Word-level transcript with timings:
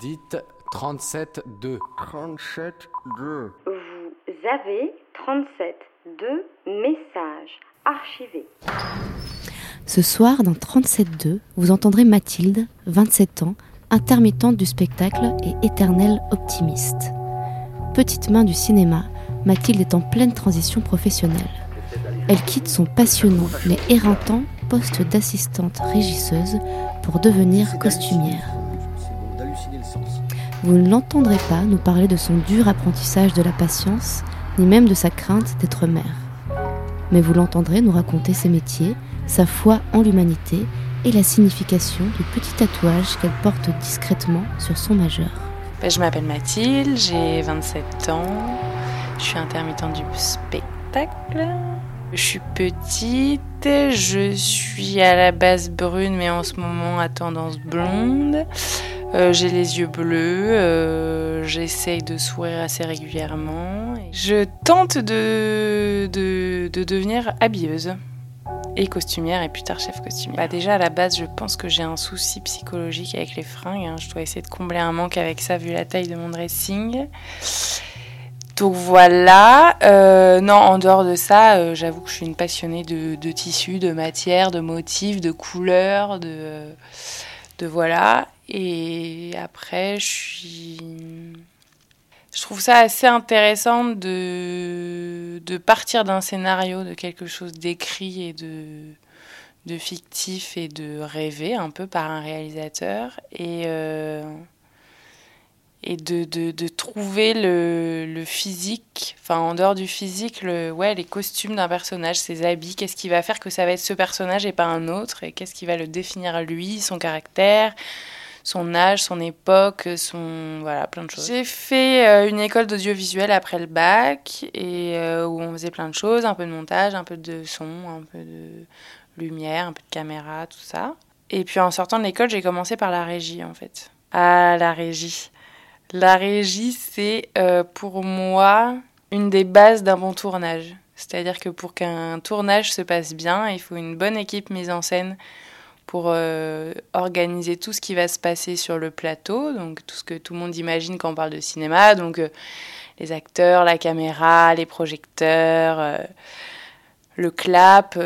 Dites 0.00 0.36
37-2. 0.72 1.78
37 1.96 2.74
2. 3.18 3.52
Vous 3.66 4.48
avez 4.48 4.92
37 5.14 5.76
de 6.06 6.44
messages 6.66 7.60
archivés. 7.84 8.46
Ce 9.86 10.02
soir, 10.02 10.42
dans 10.42 10.52
37.2, 10.52 11.40
vous 11.56 11.70
entendrez 11.70 12.04
Mathilde, 12.04 12.66
27 12.86 13.42
ans, 13.42 13.54
intermittente 13.90 14.56
du 14.56 14.66
spectacle 14.66 15.34
et 15.42 15.66
éternelle 15.66 16.20
optimiste. 16.30 17.12
Petite 17.94 18.30
main 18.30 18.44
du 18.44 18.54
cinéma, 18.54 19.04
Mathilde 19.44 19.80
est 19.80 19.94
en 19.94 20.00
pleine 20.00 20.32
transition 20.32 20.80
professionnelle. 20.80 21.50
Elle 22.28 22.42
quitte 22.42 22.68
son 22.68 22.86
passionnant 22.86 23.50
mais 23.66 23.76
éreintant 23.88 24.42
poste 24.68 25.02
d'assistante 25.02 25.78
régisseuse 25.92 26.58
pour 27.02 27.20
devenir 27.20 27.78
costumière. 27.78 28.61
Vous 30.62 30.76
ne 30.76 30.88
l'entendrez 30.88 31.38
pas 31.48 31.62
nous 31.62 31.76
parler 31.76 32.08
de 32.08 32.16
son 32.16 32.34
dur 32.48 32.68
apprentissage 32.68 33.32
de 33.34 33.42
la 33.42 33.52
patience, 33.52 34.22
ni 34.58 34.66
même 34.66 34.88
de 34.88 34.94
sa 34.94 35.10
crainte 35.10 35.56
d'être 35.60 35.86
mère. 35.86 36.16
Mais 37.10 37.20
vous 37.20 37.34
l'entendrez 37.34 37.80
nous 37.80 37.90
raconter 37.90 38.32
ses 38.34 38.48
métiers, 38.48 38.94
sa 39.26 39.46
foi 39.46 39.80
en 39.92 40.02
l'humanité 40.02 40.66
et 41.04 41.12
la 41.12 41.22
signification 41.22 42.04
du 42.16 42.22
petit 42.34 42.52
tatouage 42.54 43.16
qu'elle 43.20 43.32
porte 43.42 43.70
discrètement 43.80 44.44
sur 44.58 44.78
son 44.78 44.94
majeur. 44.94 45.30
Ben, 45.80 45.90
je 45.90 45.98
m'appelle 45.98 46.24
Mathilde, 46.24 46.96
j'ai 46.96 47.42
27 47.42 48.08
ans, 48.10 48.60
je 49.18 49.24
suis 49.24 49.38
intermittente 49.38 49.94
du 49.94 50.02
spectacle. 50.14 51.48
Je 52.12 52.22
suis 52.22 52.40
petite, 52.54 53.40
je 53.64 54.32
suis 54.34 55.00
à 55.00 55.16
la 55.16 55.32
base 55.32 55.70
brune 55.70 56.14
mais 56.14 56.28
en 56.28 56.42
ce 56.42 56.54
moment 56.60 56.98
à 56.98 57.08
tendance 57.08 57.58
blonde. 57.58 58.46
Euh, 59.14 59.32
j'ai 59.34 59.50
les 59.50 59.78
yeux 59.78 59.88
bleus, 59.88 60.52
euh, 60.52 61.44
j'essaye 61.44 62.02
de 62.02 62.16
sourire 62.16 62.60
assez 62.60 62.82
régulièrement. 62.84 63.94
Je 64.10 64.44
tente 64.64 64.96
de, 64.96 66.08
de, 66.10 66.70
de 66.72 66.84
devenir 66.84 67.34
habilleuse 67.40 67.94
et 68.74 68.86
costumière 68.86 69.42
et 69.42 69.50
plus 69.50 69.64
tard 69.64 69.80
chef 69.80 70.00
costumière. 70.00 70.36
Bah 70.38 70.48
déjà 70.48 70.76
à 70.76 70.78
la 70.78 70.88
base 70.88 71.18
je 71.18 71.26
pense 71.26 71.56
que 71.56 71.68
j'ai 71.68 71.82
un 71.82 71.98
souci 71.98 72.40
psychologique 72.40 73.14
avec 73.14 73.36
les 73.36 73.42
fringues. 73.42 73.84
hein. 73.84 73.96
Je 74.00 74.08
dois 74.08 74.22
essayer 74.22 74.40
de 74.40 74.48
combler 74.48 74.78
un 74.78 74.92
manque 74.92 75.18
avec 75.18 75.42
ça 75.42 75.58
vu 75.58 75.72
la 75.72 75.84
taille 75.84 76.08
de 76.08 76.16
mon 76.16 76.30
dressing. 76.30 77.06
Donc 78.56 78.72
voilà. 78.72 79.76
Euh, 79.82 80.40
non, 80.40 80.54
en 80.54 80.78
dehors 80.78 81.04
de 81.04 81.16
ça, 81.16 81.74
j'avoue 81.74 82.00
que 82.00 82.08
je 82.08 82.14
suis 82.14 82.26
une 82.26 82.34
passionnée 82.34 82.82
de, 82.82 83.16
de 83.16 83.30
tissus, 83.32 83.78
de 83.78 83.92
matières, 83.92 84.50
de 84.50 84.60
motifs, 84.60 85.20
de 85.20 85.32
couleurs, 85.32 86.18
de, 86.18 86.64
de 87.58 87.66
voilà. 87.66 88.28
Et 88.52 89.32
après, 89.38 89.98
je 90.00 90.06
suis. 90.06 90.78
Je 92.34 92.42
trouve 92.42 92.60
ça 92.60 92.78
assez 92.78 93.06
intéressant 93.06 93.84
de, 93.84 95.40
de 95.44 95.58
partir 95.58 96.04
d'un 96.04 96.20
scénario, 96.22 96.84
de 96.84 96.94
quelque 96.94 97.26
chose 97.26 97.52
d'écrit 97.52 98.24
et 98.28 98.32
de, 98.34 98.84
de 99.66 99.78
fictif 99.78 100.56
et 100.56 100.68
de 100.68 101.00
rêvé 101.00 101.54
un 101.54 101.70
peu 101.70 101.86
par 101.86 102.10
un 102.10 102.20
réalisateur. 102.22 103.20
Et. 103.32 103.64
euh, 103.66 104.22
et 105.84 105.96
de, 105.96 106.24
de, 106.24 106.68
trouver 106.68 107.34
le, 107.34 108.06
le 108.06 108.24
physique, 108.24 109.16
enfin 109.20 109.38
en 109.38 109.54
dehors 109.54 109.74
du 109.74 109.88
physique, 109.88 110.42
le, 110.42 110.70
ouais, 110.70 110.94
les 110.94 111.04
costumes 111.04 111.56
d'un 111.56 111.68
personnage, 111.68 112.18
ses 112.20 112.44
habits, 112.46 112.76
qu'est-ce 112.76 112.94
qui 112.96 113.08
va 113.08 113.22
faire 113.22 113.40
que 113.40 113.50
ça 113.50 113.66
va 113.66 113.72
être 113.72 113.80
ce 113.80 113.92
personnage 113.92 114.46
et 114.46 114.52
pas 114.52 114.64
un 114.64 114.86
autre, 114.88 115.24
et 115.24 115.32
qu'est-ce 115.32 115.54
qui 115.54 115.66
va 115.66 115.76
le 115.76 115.88
définir 115.88 116.40
lui, 116.42 116.80
son 116.80 116.98
caractère, 116.98 117.74
son 118.44 118.74
âge, 118.74 119.02
son 119.02 119.20
époque, 119.20 119.88
son 119.96 120.60
voilà, 120.60 120.86
plein 120.86 121.04
de 121.04 121.10
choses. 121.10 121.26
J'ai 121.26 121.44
fait 121.44 122.06
euh, 122.06 122.28
une 122.28 122.40
école 122.40 122.66
d'audiovisuel 122.66 123.30
après 123.30 123.58
le 123.58 123.66
bac 123.66 124.44
et 124.54 124.96
euh, 124.96 125.26
où 125.26 125.40
on 125.40 125.52
faisait 125.52 125.70
plein 125.70 125.88
de 125.88 125.94
choses, 125.94 126.24
un 126.24 126.34
peu 126.34 126.44
de 126.44 126.50
montage, 126.50 126.94
un 126.94 127.04
peu 127.04 127.16
de 127.16 127.44
son, 127.44 127.64
un 127.64 128.02
peu 128.10 128.18
de 128.18 128.66
lumière, 129.16 129.66
un 129.68 129.72
peu 129.72 129.82
de 129.82 129.90
caméra, 129.90 130.46
tout 130.46 130.58
ça. 130.58 130.94
Et 131.30 131.44
puis 131.44 131.60
en 131.60 131.70
sortant 131.70 131.98
de 131.98 132.04
l'école, 132.04 132.30
j'ai 132.30 132.42
commencé 132.42 132.76
par 132.76 132.90
la 132.90 133.04
régie 133.04 133.44
en 133.44 133.54
fait. 133.54 133.90
Ah, 134.12 134.56
la 134.58 134.72
régie. 134.72 135.30
La 135.92 136.16
régie, 136.16 136.72
c'est 136.72 137.28
euh, 137.38 137.64
pour 137.64 138.02
moi 138.02 138.76
une 139.10 139.30
des 139.30 139.44
bases 139.44 139.82
d'un 139.82 139.96
bon 139.96 140.14
tournage. 140.14 140.74
C'est-à-dire 140.94 141.38
que 141.38 141.48
pour 141.48 141.74
qu'un 141.74 142.20
tournage 142.20 142.72
se 142.72 142.82
passe 142.82 143.14
bien, 143.14 143.48
il 143.48 143.60
faut 143.60 143.76
une 143.76 143.96
bonne 143.96 144.16
équipe 144.16 144.50
mise 144.50 144.70
en 144.70 144.82
scène 144.82 145.16
pour 145.86 146.04
euh, 146.06 146.72
organiser 146.92 147.56
tout 147.56 147.72
ce 147.72 147.80
qui 147.80 147.94
va 147.94 148.08
se 148.08 148.18
passer 148.18 148.56
sur 148.56 148.78
le 148.78 148.90
plateau, 148.90 149.52
donc 149.52 149.84
tout 149.86 149.96
ce 149.96 150.04
que 150.04 150.14
tout 150.14 150.32
le 150.32 150.38
monde 150.38 150.56
imagine 150.56 150.98
quand 150.98 151.10
on 151.10 151.14
parle 151.14 151.30
de 151.30 151.40
cinéma, 151.40 151.94
donc 151.94 152.18
euh, 152.18 152.28
les 152.98 153.12
acteurs, 153.12 153.64
la 153.64 153.78
caméra, 153.78 154.54
les 154.54 154.66
projecteurs, 154.66 155.78
euh, 155.78 155.98
le 157.16 157.30
clap, 157.30 157.96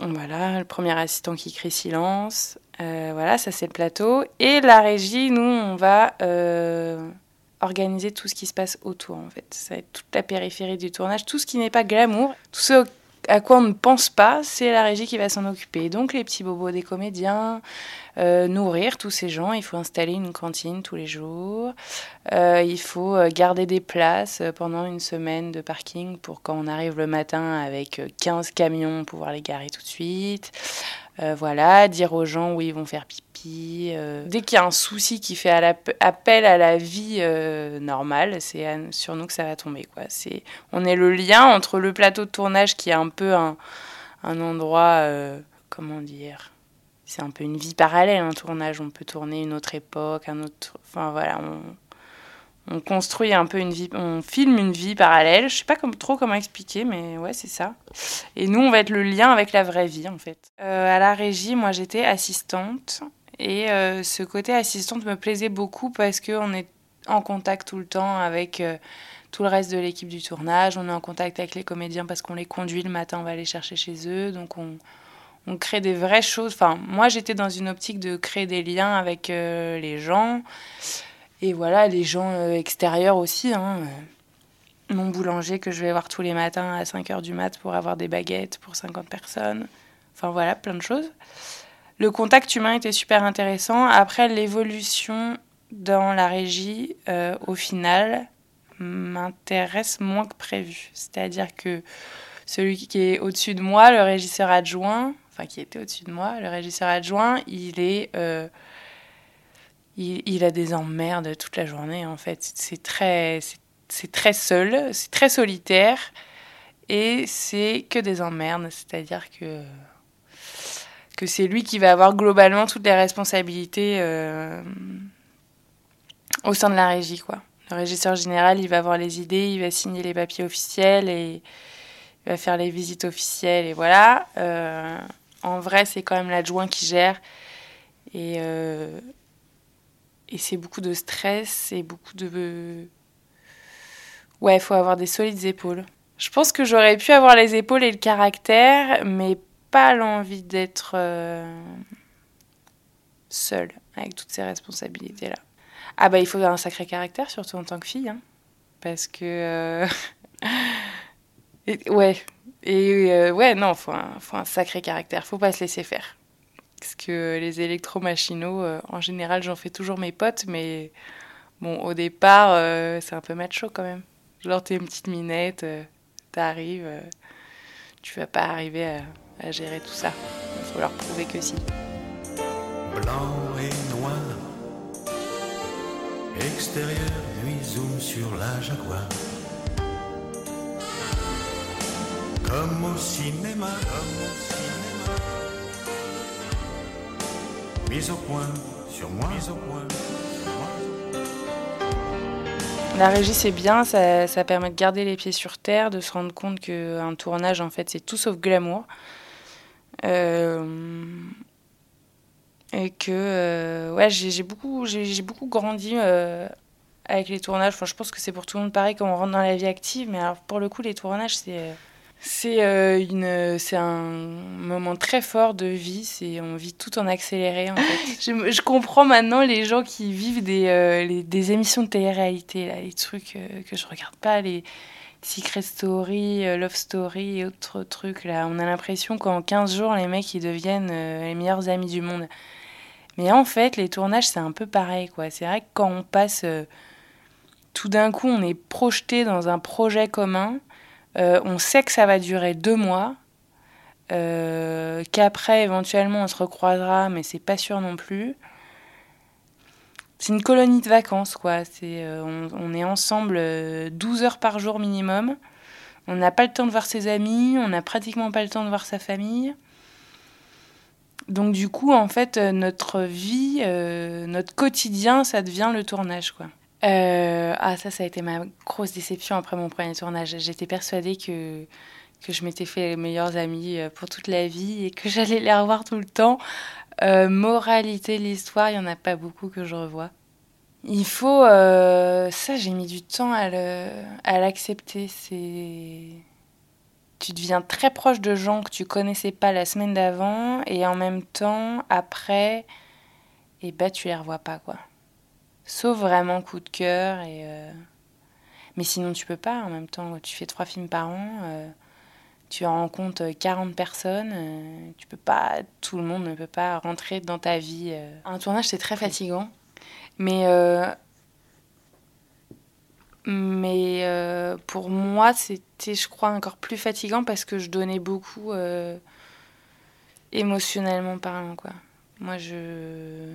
voilà, 0.00 0.58
le 0.58 0.64
premier 0.64 0.96
assistant 0.96 1.34
qui 1.34 1.52
crie 1.52 1.70
silence, 1.70 2.58
voilà, 2.78 3.36
ça 3.36 3.50
c'est 3.50 3.66
le 3.66 3.72
plateau. 3.72 4.24
Et 4.38 4.60
la 4.60 4.80
régie, 4.80 5.32
nous, 5.32 5.42
on 5.42 5.74
va 5.74 6.14
organiser 7.60 8.12
tout 8.12 8.28
ce 8.28 8.36
qui 8.36 8.46
se 8.46 8.54
passe 8.54 8.78
autour, 8.82 9.16
en 9.16 9.28
fait. 9.30 9.46
Ça 9.50 9.74
va 9.74 9.78
être 9.80 9.92
toute 9.92 10.14
la 10.14 10.22
périphérie 10.22 10.78
du 10.78 10.92
tournage, 10.92 11.24
tout 11.24 11.40
ce 11.40 11.46
qui 11.46 11.58
n'est 11.58 11.70
pas 11.70 11.82
glamour, 11.82 12.34
tout 12.52 12.60
ce 12.60 12.84
à 13.28 13.40
quoi 13.40 13.58
on 13.58 13.62
ne 13.62 13.72
pense 13.72 14.08
pas, 14.08 14.40
c'est 14.42 14.72
la 14.72 14.82
régie 14.82 15.06
qui 15.06 15.18
va 15.18 15.28
s'en 15.28 15.44
occuper. 15.44 15.88
Donc 15.90 16.12
les 16.12 16.24
petits 16.24 16.42
bobos 16.42 16.70
des 16.70 16.82
comédiens, 16.82 17.60
euh, 18.16 18.48
nourrir 18.48 18.96
tous 18.96 19.10
ces 19.10 19.28
gens, 19.28 19.52
il 19.52 19.62
faut 19.62 19.76
installer 19.76 20.14
une 20.14 20.32
cantine 20.32 20.82
tous 20.82 20.96
les 20.96 21.06
jours, 21.06 21.74
Euh, 22.32 22.62
il 22.62 22.78
faut 22.78 23.16
euh, 23.16 23.30
garder 23.32 23.64
des 23.64 23.80
places 23.80 24.42
pendant 24.56 24.84
une 24.84 25.00
semaine 25.00 25.50
de 25.50 25.60
parking 25.62 26.18
pour 26.18 26.42
quand 26.42 26.54
on 26.54 26.66
arrive 26.66 26.98
le 26.98 27.06
matin 27.06 27.62
avec 27.62 27.98
euh, 27.98 28.08
15 28.20 28.50
camions, 28.50 29.04
pouvoir 29.04 29.32
les 29.32 29.40
garer 29.40 29.70
tout 29.70 29.80
de 29.80 29.86
suite. 29.86 30.52
Euh, 31.20 31.34
voilà, 31.34 31.88
dire 31.88 32.12
aux 32.12 32.24
gens 32.24 32.54
où 32.54 32.60
ils 32.60 32.72
vont 32.72 32.84
faire 32.84 33.04
pipi. 33.04 33.92
euh. 33.94 34.24
Dès 34.26 34.40
qu'il 34.40 34.56
y 34.56 34.58
a 34.60 34.64
un 34.64 34.70
souci 34.70 35.18
qui 35.20 35.34
fait 35.34 35.50
appel 35.98 36.44
à 36.44 36.58
la 36.58 36.76
vie 36.76 37.18
euh, 37.20 37.80
normale, 37.80 38.40
c'est 38.40 38.66
sur 38.92 39.16
nous 39.16 39.26
que 39.26 39.32
ça 39.32 39.44
va 39.44 39.56
tomber. 39.56 39.84
Quoi. 39.92 40.04
C'est, 40.08 40.44
on 40.72 40.84
est 40.84 40.94
le 40.94 41.12
lien 41.12 41.44
entre 41.46 41.80
le 41.80 41.92
plateau 41.92 42.24
de 42.24 42.30
tournage 42.30 42.76
qui 42.76 42.90
est 42.90 42.94
un 42.94 43.08
peu 43.08 43.34
un, 43.34 43.56
endroit, 44.22 45.04
comment 45.70 46.00
dire, 46.00 46.52
c'est 47.04 47.22
un 47.22 47.30
peu 47.30 47.42
une 47.42 47.56
vie 47.56 47.74
parallèle, 47.74 48.20
un 48.20 48.32
tournage. 48.32 48.80
On 48.80 48.90
peut 48.90 49.04
tourner 49.04 49.42
une 49.42 49.54
autre 49.54 49.74
époque, 49.74 50.28
un 50.28 50.42
autre. 50.42 50.76
Enfin 50.86 51.10
voilà, 51.10 51.40
on 52.70 52.80
construit 52.80 53.32
un 53.32 53.46
peu 53.46 53.58
une 53.58 53.72
vie, 53.72 53.88
on 53.94 54.20
filme 54.22 54.58
une 54.58 54.72
vie 54.72 54.94
parallèle. 54.94 55.48
Je 55.48 55.56
sais 55.56 55.64
pas 55.64 55.76
trop 55.98 56.16
comment 56.16 56.34
expliquer, 56.34 56.84
mais 56.84 57.16
ouais, 57.16 57.32
c'est 57.32 57.48
ça. 57.48 57.74
Et 58.36 58.46
nous, 58.46 58.60
on 58.60 58.70
va 58.70 58.80
être 58.80 58.90
le 58.90 59.02
lien 59.02 59.30
avec 59.30 59.52
la 59.52 59.62
vraie 59.62 59.86
vie, 59.86 60.08
en 60.08 60.18
fait. 60.18 60.52
Euh, 60.60 60.96
à 60.96 60.98
la 60.98 61.14
régie, 61.14 61.56
moi, 61.56 61.72
j'étais 61.72 62.04
assistante. 62.04 63.00
Et 63.38 63.70
euh, 63.70 64.02
ce 64.02 64.22
côté 64.22 64.52
assistante 64.52 65.04
me 65.04 65.16
plaisait 65.16 65.48
beaucoup 65.48 65.90
parce 65.90 66.20
qu'on 66.20 66.52
est 66.52 66.66
en 67.06 67.22
contact 67.22 67.68
tout 67.68 67.78
le 67.78 67.86
temps 67.86 68.18
avec 68.18 68.60
euh, 68.60 68.76
tout 69.30 69.44
le 69.44 69.48
reste 69.48 69.70
de 69.70 69.78
l'équipe 69.78 70.08
du 70.08 70.20
tournage. 70.20 70.76
On 70.76 70.88
est 70.88 70.92
en 70.92 71.00
contact 71.00 71.38
avec 71.38 71.54
les 71.54 71.64
comédiens 71.64 72.04
parce 72.04 72.20
qu'on 72.20 72.34
les 72.34 72.46
conduit 72.46 72.82
le 72.82 72.90
matin, 72.90 73.20
on 73.20 73.22
va 73.22 73.36
les 73.36 73.44
chercher 73.44 73.76
chez 73.76 74.08
eux. 74.08 74.32
Donc 74.32 74.58
on, 74.58 74.76
on 75.46 75.56
crée 75.56 75.80
des 75.80 75.94
vraies 75.94 76.20
choses. 76.20 76.52
Enfin, 76.52 76.78
moi, 76.86 77.08
j'étais 77.08 77.34
dans 77.34 77.48
une 77.48 77.68
optique 77.68 78.00
de 78.00 78.16
créer 78.16 78.46
des 78.46 78.62
liens 78.62 78.96
avec 78.96 79.28
les 79.28 79.98
gens. 79.98 80.42
Et 81.40 81.52
voilà, 81.52 81.86
les 81.86 82.02
gens 82.02 82.32
euh, 82.32 82.52
extérieurs 82.52 83.16
aussi. 83.16 83.54
Hein. 83.54 83.78
Euh, 84.90 84.94
Mon 84.94 85.08
boulanger 85.08 85.58
que 85.58 85.70
je 85.70 85.82
vais 85.84 85.92
voir 85.92 86.08
tous 86.08 86.22
les 86.22 86.34
matins 86.34 86.74
à 86.74 86.82
5h 86.82 87.22
du 87.22 87.32
mat 87.32 87.58
pour 87.58 87.74
avoir 87.74 87.96
des 87.96 88.08
baguettes 88.08 88.58
pour 88.58 88.74
50 88.74 89.08
personnes. 89.08 89.68
Enfin 90.14 90.30
voilà, 90.30 90.56
plein 90.56 90.74
de 90.74 90.82
choses. 90.82 91.12
Le 91.98 92.10
contact 92.10 92.54
humain 92.56 92.74
était 92.74 92.92
super 92.92 93.22
intéressant. 93.22 93.86
Après, 93.86 94.28
l'évolution 94.28 95.36
dans 95.70 96.12
la 96.12 96.26
régie, 96.26 96.96
euh, 97.08 97.36
au 97.46 97.54
final, 97.54 98.26
m'intéresse 98.78 100.00
moins 100.00 100.24
que 100.24 100.34
prévu. 100.34 100.90
C'est-à-dire 100.92 101.48
que 101.56 101.82
celui 102.46 102.76
qui 102.76 103.00
est 103.00 103.18
au-dessus 103.20 103.54
de 103.54 103.62
moi, 103.62 103.92
le 103.92 104.02
régisseur 104.02 104.50
adjoint, 104.50 105.14
enfin 105.30 105.46
qui 105.46 105.60
était 105.60 105.78
au-dessus 105.78 106.04
de 106.04 106.12
moi, 106.12 106.40
le 106.40 106.48
régisseur 106.48 106.88
adjoint, 106.88 107.40
il 107.46 107.78
est... 107.78 108.10
il, 109.98 110.44
a 110.44 110.50
des 110.50 110.74
emmerdes 110.74 111.36
toute 111.36 111.56
la 111.56 111.66
journée, 111.66 112.06
en 112.06 112.16
fait. 112.16 112.38
C'est 112.54 112.82
très, 112.82 113.40
c'est 113.88 114.12
très 114.12 114.32
seul, 114.32 114.94
c'est 114.94 115.10
très 115.10 115.28
solitaire, 115.28 115.98
et 116.88 117.26
c'est 117.26 117.86
que 117.90 117.98
des 117.98 118.22
emmerdes. 118.22 118.68
C'est-à-dire 118.70 119.28
que 119.30 119.62
que 121.16 121.26
c'est 121.26 121.48
lui 121.48 121.64
qui 121.64 121.80
va 121.80 121.90
avoir 121.90 122.14
globalement 122.14 122.66
toutes 122.66 122.84
les 122.84 122.94
responsabilités 122.94 123.98
euh, 123.98 124.62
au 126.44 126.54
sein 126.54 126.70
de 126.70 126.76
la 126.76 126.86
régie, 126.86 127.18
quoi. 127.18 127.42
Le 127.72 127.76
régisseur 127.76 128.14
général, 128.14 128.60
il 128.60 128.68
va 128.68 128.78
avoir 128.78 128.96
les 128.96 129.20
idées, 129.20 129.48
il 129.48 129.60
va 129.60 129.72
signer 129.72 130.00
les 130.04 130.14
papiers 130.14 130.44
officiels 130.44 131.08
et 131.08 131.42
il 132.24 132.30
va 132.30 132.36
faire 132.36 132.56
les 132.56 132.70
visites 132.70 133.04
officielles 133.04 133.66
et 133.66 133.72
voilà. 133.72 134.28
Euh, 134.36 134.96
en 135.42 135.58
vrai, 135.58 135.84
c'est 135.86 136.02
quand 136.02 136.14
même 136.14 136.30
l'adjoint 136.30 136.68
qui 136.68 136.86
gère 136.86 137.20
et 138.14 138.36
euh, 138.38 139.00
et 140.28 140.38
c'est 140.38 140.56
beaucoup 140.56 140.80
de 140.80 140.92
stress 140.94 141.72
et 141.72 141.82
beaucoup 141.82 142.14
de. 142.14 142.86
Ouais, 144.40 144.56
il 144.56 144.60
faut 144.60 144.74
avoir 144.74 144.96
des 144.96 145.06
solides 145.06 145.44
épaules. 145.44 145.84
Je 146.18 146.30
pense 146.30 146.52
que 146.52 146.64
j'aurais 146.64 146.96
pu 146.96 147.12
avoir 147.12 147.36
les 147.36 147.54
épaules 147.54 147.82
et 147.84 147.90
le 147.90 147.96
caractère, 147.96 149.04
mais 149.04 149.38
pas 149.70 149.94
l'envie 149.94 150.42
d'être 150.42 150.92
euh, 150.94 151.60
seule 153.28 153.70
avec 153.96 154.14
toutes 154.14 154.30
ces 154.30 154.42
responsabilités-là. 154.42 155.36
Ah 155.96 156.08
bah 156.08 156.18
il 156.18 156.26
faut 156.26 156.38
un 156.38 156.56
sacré 156.56 156.86
caractère, 156.86 157.30
surtout 157.30 157.56
en 157.56 157.64
tant 157.64 157.78
que 157.78 157.86
fille, 157.86 158.08
hein, 158.08 158.18
parce 158.80 159.08
que... 159.08 159.24
Euh, 159.24 159.86
ouais, 161.88 162.16
et 162.62 163.12
euh, 163.12 163.32
ouais, 163.32 163.54
non, 163.54 163.74
faut 163.74 163.92
faut 164.20 164.36
un 164.36 164.44
sacré 164.44 164.80
caractère, 164.80 165.26
faut 165.26 165.38
pas 165.38 165.52
se 165.52 165.60
laisser 165.60 165.82
faire. 165.82 166.17
Parce 166.80 166.94
que 166.94 167.38
les 167.40 167.60
électromachinaux, 167.60 168.64
en 168.88 169.00
général, 169.00 169.42
j'en 169.42 169.56
fais 169.56 169.70
toujours 169.70 169.98
mes 169.98 170.12
potes, 170.12 170.44
mais 170.46 170.92
bon, 171.60 171.78
au 171.80 171.94
départ, 171.94 172.56
c'est 173.02 173.14
un 173.14 173.20
peu 173.20 173.34
macho 173.34 173.68
quand 173.70 173.82
même. 173.82 174.02
Genre, 174.40 174.62
t'es 174.62 174.76
une 174.76 174.84
petite 174.86 175.08
minette, 175.08 175.66
t'arrives, 176.32 176.88
tu 178.02 178.18
vas 178.18 178.26
pas 178.26 178.42
arriver 178.42 178.86
à 178.86 179.00
à 179.40 179.52
gérer 179.52 179.80
tout 179.80 179.92
ça. 179.92 180.12
Il 180.58 180.64
faut 180.72 180.80
leur 180.80 180.90
prouver 180.90 181.24
que 181.24 181.40
si. 181.40 181.54
Blanc 182.94 183.36
et 183.60 183.70
noir, 183.94 184.12
extérieur, 186.36 186.98
nuit, 187.44 187.62
zoom 187.62 188.00
sur 188.00 188.34
la 188.36 188.60
Jaguar. 188.60 189.08
Comme 192.48 192.84
au 192.84 192.96
cinéma, 192.96 193.70
comme 193.82 194.16
au 194.24 194.30
cinéma. 194.48 195.37
Mise 197.90 198.10
au 198.10 198.16
point, 198.16 198.46
sur 198.90 199.08
moi. 199.08 199.28
La 202.98 203.08
régie, 203.08 203.32
c'est 203.32 203.50
bien, 203.50 203.84
ça, 203.84 204.44
permet 204.44 204.70
de 204.70 204.74
garder 204.74 205.04
les 205.04 205.16
pieds 205.16 205.32
sur 205.32 205.56
terre, 205.56 205.88
de 205.88 206.00
se 206.00 206.12
rendre 206.12 206.34
compte 206.34 206.60
qu'un 206.60 207.14
tournage, 207.14 207.60
en 207.60 207.70
fait, 207.70 207.88
c'est 207.88 208.00
tout 208.00 208.16
sauf 208.16 208.36
glamour. 208.36 208.84
Euh, 210.04 210.66
et 212.72 212.90
que 212.90 213.10
euh, 213.10 213.94
ouais, 213.94 214.10
j'ai 214.10 214.42
beaucoup, 214.42 214.84
beaucoup 215.24 215.46
grandi 215.46 215.92
euh, 215.94 216.48
avec 217.06 217.28
les 217.28 217.40
tournages. 217.40 217.74
Enfin, 217.74 217.86
je 217.86 217.94
pense 217.94 218.10
que 218.10 218.20
c'est 218.20 218.32
pour 218.32 218.44
tout 218.44 218.58
le 218.58 218.64
monde 218.64 218.72
pareil 218.72 218.96
quand 218.96 219.06
on 219.06 219.16
rentre 219.16 219.32
dans 219.32 219.38
la 219.38 219.56
vie 219.56 219.66
active. 219.66 220.10
Mais 220.10 220.18
alors, 220.18 220.36
pour 220.36 220.60
le 220.60 220.68
coup, 220.68 220.82
les 220.82 220.94
tournages, 220.94 221.38
c'est 221.38 221.74
c'est 222.20 222.58
une 223.08 223.58
c'est 223.58 223.76
un 223.76 224.02
moment 224.02 224.96
très 224.96 225.22
fort 225.22 225.54
de 225.54 225.66
vie. 225.66 226.04
C'est 226.04 226.40
on 226.40 226.56
vit 226.56 226.72
tout 226.72 226.98
en 226.98 227.06
accéléré. 227.06 227.70
En 227.70 227.76
fait. 227.76 228.32
je, 228.50 228.60
comprends 228.62 229.04
maintenant 229.04 229.42
les 229.42 229.64
gens 229.64 229.82
qui 229.82 230.12
vivent 230.12 230.42
des, 230.42 231.06
les, 231.08 231.22
des 231.22 231.52
émissions 231.52 231.82
de 231.82 231.88
télé-réalité, 231.88 232.70
les 232.82 232.92
trucs 232.92 233.38
que 233.68 233.76
je 233.76 233.86
regarde 233.86 234.16
pas, 234.16 234.40
les 234.40 234.64
Secret 235.22 235.62
Story, 235.62 236.46
euh, 236.46 236.56
Love 236.56 236.74
Story 236.74 237.40
et 237.40 237.46
autres 237.46 237.82
trucs. 237.82 238.24
Là. 238.24 238.46
On 238.48 238.58
a 238.58 238.64
l'impression 238.64 239.18
qu'en 239.18 239.42
15 239.42 239.76
jours, 239.76 239.94
les 239.94 240.06
mecs, 240.06 240.32
ils 240.34 240.42
deviennent 240.42 240.90
euh, 240.90 241.24
les 241.24 241.34
meilleurs 241.34 241.68
amis 241.68 241.90
du 241.90 242.00
monde. 242.00 242.28
Mais 243.16 243.32
en 243.32 243.44
fait, 243.44 243.76
les 243.76 243.88
tournages, 243.88 244.28
c'est 244.28 244.40
un 244.40 244.52
peu 244.52 244.66
pareil. 244.66 245.08
quoi. 245.08 245.30
C'est 245.30 245.44
vrai 245.44 245.62
que 245.62 245.66
quand 245.74 245.90
on 245.90 246.02
passe, 246.02 246.42
euh, 246.44 246.64
tout 247.74 247.88
d'un 247.88 248.12
coup, 248.12 248.28
on 248.28 248.42
est 248.42 248.54
projeté 248.54 249.24
dans 249.24 249.48
un 249.48 249.58
projet 249.58 250.08
commun. 250.08 250.58
On 251.16 251.58
sait 251.58 251.82
que 251.82 251.92
ça 251.92 252.06
va 252.06 252.18
durer 252.18 252.54
deux 252.54 252.76
mois. 252.76 253.16
Qu'après, 254.08 255.64
éventuellement, 255.64 256.24
on 256.24 256.28
se 256.28 256.36
recroisera, 256.36 257.08
mais 257.08 257.22
c'est 257.22 257.38
pas 257.38 257.56
sûr 257.56 257.80
non 257.80 257.96
plus 257.96 258.36
c'est 260.18 260.32
une 260.32 260.42
colonie 260.42 260.80
de 260.80 260.88
vacances, 260.88 261.36
quoi. 261.36 261.64
C'est, 261.64 262.04
euh, 262.04 262.48
on, 262.52 262.74
est 262.74 262.84
ensemble 262.84 263.36
12 263.36 264.22
euh, 264.22 264.24
heures 264.24 264.38
par 264.38 264.58
jour 264.58 264.80
minimum. 264.80 265.36
On 266.08 266.16
n'a 266.16 266.30
pas 266.30 266.44
le 266.46 266.52
temps 266.52 266.66
de 266.66 266.70
voir 266.70 266.86
ses 266.86 267.06
amis, 267.06 267.56
on 267.58 267.68
n'a 267.68 267.82
pratiquement 267.82 268.32
pas 268.32 268.42
le 268.42 268.48
temps 268.48 268.64
de 268.64 268.68
voir 268.68 268.84
sa 268.84 268.98
famille. 268.98 269.54
Donc 271.28 271.52
du 271.52 271.68
coup, 271.68 271.92
en 271.92 272.08
fait, 272.08 272.36
euh, 272.36 272.52
notre 272.52 273.02
vie, 273.02 273.62
notre 274.26 274.54
quotidien, 274.54 275.22
ça 275.24 275.42
devient 275.42 275.70
le 275.72 275.84
tournage, 275.84 276.32
quoi. 276.32 276.46
Ah, 276.82 277.76
ça, 277.76 277.90
ça 277.90 278.04
a 278.04 278.06
été 278.06 278.22
ma 278.22 278.44
grosse 278.66 278.92
déception 278.92 279.36
après 279.36 279.56
mon 279.56 279.68
premier 279.68 279.94
tournage. 279.94 280.36
J'étais 280.38 280.66
persuadée 280.66 281.16
que, 281.16 281.64
que 282.24 282.32
je 282.32 282.44
m'étais 282.44 282.64
fait 282.64 282.90
les 282.90 282.96
meilleurs 282.96 283.36
amis 283.36 283.78
pour 283.94 284.08
toute 284.08 284.28
la 284.28 284.48
vie 284.48 284.86
et 284.86 284.90
que 284.90 285.08
j'allais 285.10 285.40
les 285.40 285.54
revoir 285.54 285.84
tout 285.84 285.96
le 285.96 286.04
temps. 286.04 286.38
Euh, 287.02 287.28
moralité 287.28 288.18
de 288.18 288.24
l'histoire, 288.24 288.70
il 288.70 288.72
n'y 288.72 288.78
en 288.78 288.86
a 288.86 288.96
pas 288.96 289.16
beaucoup 289.16 289.48
que 289.48 289.64
je 289.64 289.74
revois. 289.74 290.10
Il 290.84 291.04
faut. 291.04 291.44
Euh, 291.44 292.30
ça, 292.30 292.56
j'ai 292.56 292.70
mis 292.70 292.86
du 292.86 293.02
temps 293.02 293.32
à 293.32 294.38
l'accepter. 294.40 295.08
C'est. 295.08 296.08
Tu 297.18 297.32
deviens 297.32 297.62
très 297.62 297.90
proche 297.90 298.20
de 298.20 298.34
gens 298.36 298.62
que 298.62 298.70
tu 298.70 298.84
connaissais 298.84 299.32
pas 299.32 299.52
la 299.52 299.64
semaine 299.64 299.92
d'avant, 299.92 300.62
et 300.66 300.86
en 300.86 300.94
même 300.94 301.22
temps, 301.24 301.82
après, 301.90 302.60
et 303.60 303.68
eh 303.68 303.72
ben, 303.72 303.90
tu 303.90 304.06
les 304.06 304.14
revois 304.14 304.38
pas, 304.38 304.60
quoi. 304.60 304.76
Sauf 305.68 305.98
vraiment 305.98 306.42
coup 306.42 306.60
de 306.60 306.68
cœur, 306.68 307.20
et. 307.20 307.42
Euh, 307.44 307.72
mais 308.76 308.84
sinon, 308.84 309.12
tu 309.12 309.26
peux 309.26 309.36
pas. 309.36 309.62
En 309.62 309.70
même 309.70 309.88
temps, 309.88 310.18
tu 310.20 310.34
fais 310.34 310.46
trois 310.46 310.64
films 310.64 310.88
par 310.88 311.08
an 311.08 311.72
tu 312.48 312.64
rencontres 312.64 313.30
40 313.38 313.74
personnes, 313.74 314.32
euh, 314.34 314.90
tu 314.96 315.06
peux 315.06 315.16
pas, 315.16 315.60
tout 315.80 315.96
le 315.96 316.02
monde 316.02 316.24
ne 316.24 316.34
peut 316.34 316.46
pas 316.46 316.78
rentrer 316.78 317.20
dans 317.20 317.38
ta 317.38 317.58
vie. 317.58 317.90
Euh. 317.92 318.18
Un 318.24 318.38
tournage, 318.38 318.68
c'est 318.68 318.78
très 318.78 318.96
fatigant, 318.96 319.50
mais 320.18 320.46
euh, 320.46 320.86
mais 323.26 324.04
pour 324.66 324.88
moi, 324.88 325.34
c'était, 325.34 325.94
je 325.94 326.08
crois, 326.08 326.30
encore 326.30 326.56
plus 326.56 326.78
fatigant 326.78 327.24
parce 327.24 327.44
que 327.44 327.58
je 327.58 327.68
donnais 327.68 327.98
beaucoup 327.98 328.52
émotionnellement 330.32 331.18
parlant, 331.18 331.54
quoi. 331.54 331.72
Moi, 332.20 332.38
je, 332.38 333.34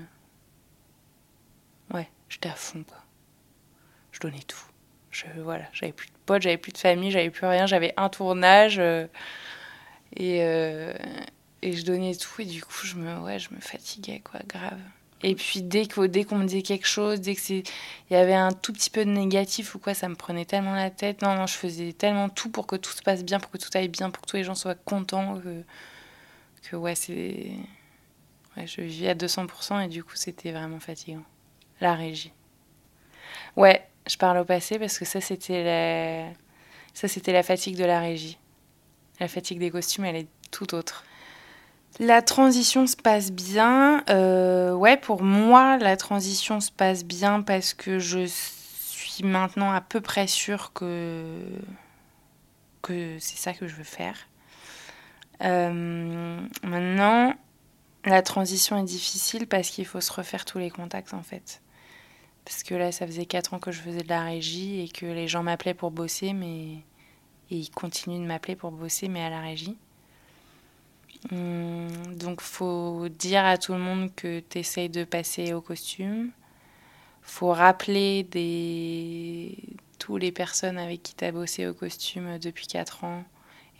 j'étais 2.30 2.50
à 2.50 2.56
fond, 2.56 2.84
quoi. 2.84 2.98
Je 4.12 4.20
donnais 4.20 4.44
tout. 4.48 4.58
Je, 5.12 5.26
voilà, 5.42 5.66
j'avais 5.74 5.92
plus 5.92 6.08
de 6.08 6.18
potes, 6.26 6.42
j'avais 6.42 6.58
plus 6.58 6.72
de 6.72 6.78
famille, 6.78 7.12
j'avais 7.12 7.30
plus 7.30 7.46
rien, 7.46 7.68
j'avais 7.68 7.94
un 7.98 8.10
tournage 8.10 8.80
euh, 8.80 9.06
et, 10.16 10.40
euh, 10.42 10.94
et 11.62 11.74
je 11.74 11.86
donnais 11.86 12.16
tout 12.16 12.42
et 12.42 12.46
du 12.46 12.64
coup 12.64 12.86
je 12.86 12.96
me, 12.96 13.20
ouais, 13.20 13.38
je 13.38 13.54
me 13.54 13.60
fatiguais 13.60 14.22
quoi, 14.24 14.40
grave. 14.48 14.80
Et 15.24 15.36
puis 15.36 15.62
dès 15.62 15.88
qu'on 15.88 16.06
dès 16.08 16.26
qu'on 16.26 16.38
me 16.40 16.46
disait 16.46 16.64
quelque 16.64 16.88
chose, 16.88 17.22
dès 17.22 17.36
que 17.36 17.42
il 17.50 17.64
y 18.12 18.16
avait 18.16 18.34
un 18.34 18.52
tout 18.52 18.74
petit 18.74 18.90
peu 18.90 19.06
de 19.06 19.10
négatif 19.12 19.76
ou 19.76 19.80
quoi, 19.80 19.94
ça 19.94 20.10
me 20.10 20.16
prenait 20.16 20.46
tellement 20.46 20.76
la 20.76 20.90
tête. 20.90 21.22
Non, 21.22 21.36
non, 21.36 21.48
je 21.48 21.54
faisais 21.54 21.94
tellement 21.94 22.30
tout 22.30 22.50
pour 22.50 22.68
que 22.68 22.76
tout 22.76 22.92
se 22.92 23.02
passe 23.02 23.24
bien, 23.24 23.40
pour 23.40 23.52
que 23.52 23.58
tout 23.58 23.70
aille 23.76 23.88
bien, 23.88 24.10
pour 24.10 24.24
que 24.24 24.30
tous 24.30 24.38
les 24.38 24.44
gens 24.44 24.56
soient 24.56 24.76
contents 24.76 25.40
que, 25.40 25.64
que 26.70 26.76
ouais, 26.76 26.96
c'est 26.96 27.52
ouais, 28.58 28.68
je 28.68 28.82
vivais 28.82 29.10
à 29.10 29.16
200% 29.16 29.86
et 29.86 29.88
du 29.88 30.04
coup 30.04 30.16
c'était 30.16 30.52
vraiment 30.52 30.80
fatigant. 30.80 31.24
La 31.84 31.96
régie. 31.96 32.32
Ouais, 33.58 33.86
je 34.08 34.16
parle 34.16 34.38
au 34.38 34.46
passé 34.46 34.80
parce 34.80 34.98
que 34.98 35.04
ça, 35.04 35.20
c'était 35.20 35.66
la... 35.66 36.34
ça, 36.94 37.10
c'était 37.10 37.34
la 37.34 37.44
fatigue 37.44 37.76
de 37.76 37.84
la 37.84 38.00
régie. 38.00 38.40
La 39.20 39.28
fatigue 39.28 39.60
des 39.60 39.70
costumes, 39.70 40.06
elle 40.06 40.16
est 40.16 40.28
tout 40.50 40.76
autre. 40.76 41.04
La 42.00 42.22
transition 42.22 42.88
se 42.88 42.96
passe 42.96 43.34
bien. 43.34 44.02
Euh, 44.10 44.72
ouais, 44.72 44.96
pour 44.96 45.24
moi, 45.24 45.78
la 45.78 45.98
transition 45.98 46.62
se 46.62 46.72
passe 46.72 47.04
bien 47.04 47.42
parce 47.42 47.74
que 47.74 48.00
je 48.00 48.28
suis 48.28 49.26
maintenant 49.26 49.74
à 49.74 49.82
peu 49.82 50.00
près 50.00 50.26
sûre 50.26 50.72
que, 50.72 51.36
que 52.82 53.18
c'est 53.20 53.38
ça 53.38 53.52
que 53.52 53.68
je 53.68 53.76
veux 53.76 53.84
faire. 53.84 54.16
Euh, 55.42 56.40
maintenant, 56.64 57.34
la 58.06 58.22
transition 58.22 58.78
est 58.78 58.86
difficile 58.86 59.48
parce 59.48 59.70
qu'il 59.70 59.86
faut 59.86 60.00
se 60.00 60.14
refaire 60.14 60.46
tous 60.46 60.60
les 60.60 60.70
contacts 60.70 61.14
en 61.14 61.24
fait. 61.24 61.60
Parce 62.46 62.64
que 62.64 62.76
là, 62.76 62.92
ça 62.92 63.08
faisait 63.08 63.26
4 63.26 63.54
ans 63.54 63.60
que 63.60 63.72
je 63.72 63.80
faisais 63.80 64.02
de 64.04 64.10
la 64.10 64.24
régie 64.24 64.82
et 64.82 64.90
que 64.90 65.06
les 65.06 65.28
gens 65.28 65.44
m'appelaient 65.44 65.74
pour 65.74 65.92
bosser, 65.92 66.34
mais. 66.34 66.78
Et 67.52 67.58
ils 67.58 67.70
continuent 67.70 68.22
de 68.22 68.26
m'appeler 68.26 68.56
pour 68.56 68.72
bosser, 68.72 69.08
mais 69.08 69.22
à 69.22 69.30
la 69.30 69.42
régie. 69.42 69.78
Hum, 71.32 72.16
donc, 72.18 72.42
faut 72.42 73.08
dire 73.10 73.46
à 73.46 73.58
tout 73.58 73.74
le 73.74 73.80
monde 73.80 74.14
que 74.16 74.42
tu 74.42 74.60
essayes 74.60 74.90
de 74.90 75.04
passer 75.04 75.54
au 75.54 75.62
costume. 75.62 76.32
faut 77.22 77.52
rappeler 77.52 78.24
des... 78.24 79.58
tous 80.00 80.18
les 80.18 80.32
personnes 80.32 80.78
avec 80.78 81.04
qui 81.04 81.16
tu 81.16 81.24
as 81.26 81.32
bossé 81.32 81.68
au 81.68 81.74
costume 81.74 82.40
depuis 82.40 82.68
4 82.68 83.04
ans 83.06 83.24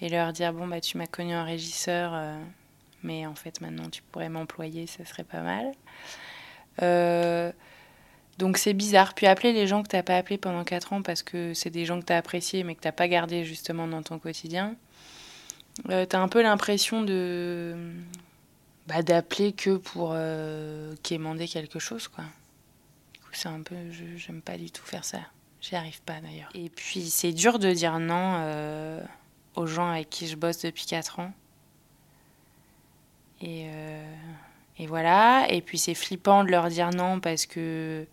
et 0.02 0.10
leur 0.10 0.32
dire 0.34 0.54
Bon, 0.54 0.68
bah, 0.68 0.82
tu 0.82 0.98
m'as 0.98 1.08
connu 1.08 1.36
en 1.36 1.44
régisseur, 1.44 2.12
euh, 2.14 2.42
mais 3.04 3.26
en 3.28 3.36
fait, 3.36 3.60
maintenant, 3.62 3.90
tu 3.90 4.02
pourrais 4.04 4.30
m'employer, 4.30 4.88
ça 4.88 5.06
serait 5.06 5.26
pas 5.26 5.42
mal. 5.42 5.72
Euh 6.82 7.52
donc 8.38 8.58
c'est 8.58 8.74
bizarre. 8.74 9.14
Puis 9.14 9.28
appeler 9.28 9.54
les 9.54 9.68
gens 9.68 9.84
que 9.84 9.90
tu 9.90 9.96
n'as 9.96 10.04
pas 10.04 10.18
appelés 10.18 10.38
pendant 10.38 10.64
4 10.64 10.94
ans 10.94 11.02
parce 11.02 11.24
que 11.24 11.54
c'est 11.54 11.70
des 11.70 11.86
gens 11.86 12.00
que 12.00 12.06
tu 12.06 12.14
as 12.14 12.18
appréciés 12.18 12.64
mais 12.64 12.76
que 12.76 12.82
tu 12.82 12.88
n'as 12.88 12.94
pas 12.94 13.08
gardé 13.08 13.44
justement 13.44 13.88
dans 13.88 14.02
ton 14.02 14.20
quotidien. 14.20 14.76
Euh, 15.90 16.06
tu 16.10 16.16
as 16.16 16.22
un 16.22 16.28
peu 16.28 16.42
l'impression 16.42 17.02
de 17.02 17.76
bah, 18.88 19.02
d'appeler 19.02 19.54
que 19.54 19.78
pour 19.78 20.12
euh, 20.14 20.96
quémander 21.04 21.48
quelque 21.48 21.80
chose. 21.80 22.08
quoi. 22.08 22.26
c'est 23.32 23.48
un 23.48 23.62
peu. 23.62 23.76
J'aime 24.18 24.42
pas 24.42 24.58
du 24.58 24.72
tout 24.72 24.84
faire 24.84 25.06
ça. 25.06 25.20
J'y 25.62 25.76
arrive 25.76 26.02
pas 26.02 26.20
d'ailleurs. 26.20 26.50
Et 26.54 26.70
puis, 26.70 27.10
c'est 27.10 27.32
dur 27.32 27.58
de 27.58 27.72
dire 27.72 27.98
non 28.00 28.36
euh, 28.42 29.02
aux 29.56 29.66
gens 29.66 29.90
avec 29.90 30.10
qui 30.10 30.28
je 30.28 30.36
bosse 30.36 30.60
depuis 30.60 30.86
4 30.86 31.20
ans. 31.20 31.32
Et, 33.40 33.68
euh, 33.68 34.16
et 34.78 34.88
voilà. 34.88 35.48
Et 35.50 35.62
puis, 35.62 35.78
c'est 35.78 35.94
flippant 35.94 36.44
de 36.44 36.50
leur 36.52 36.68
dire 36.68 36.90
non 36.90 37.22
parce 37.22 37.46
que 37.46 38.06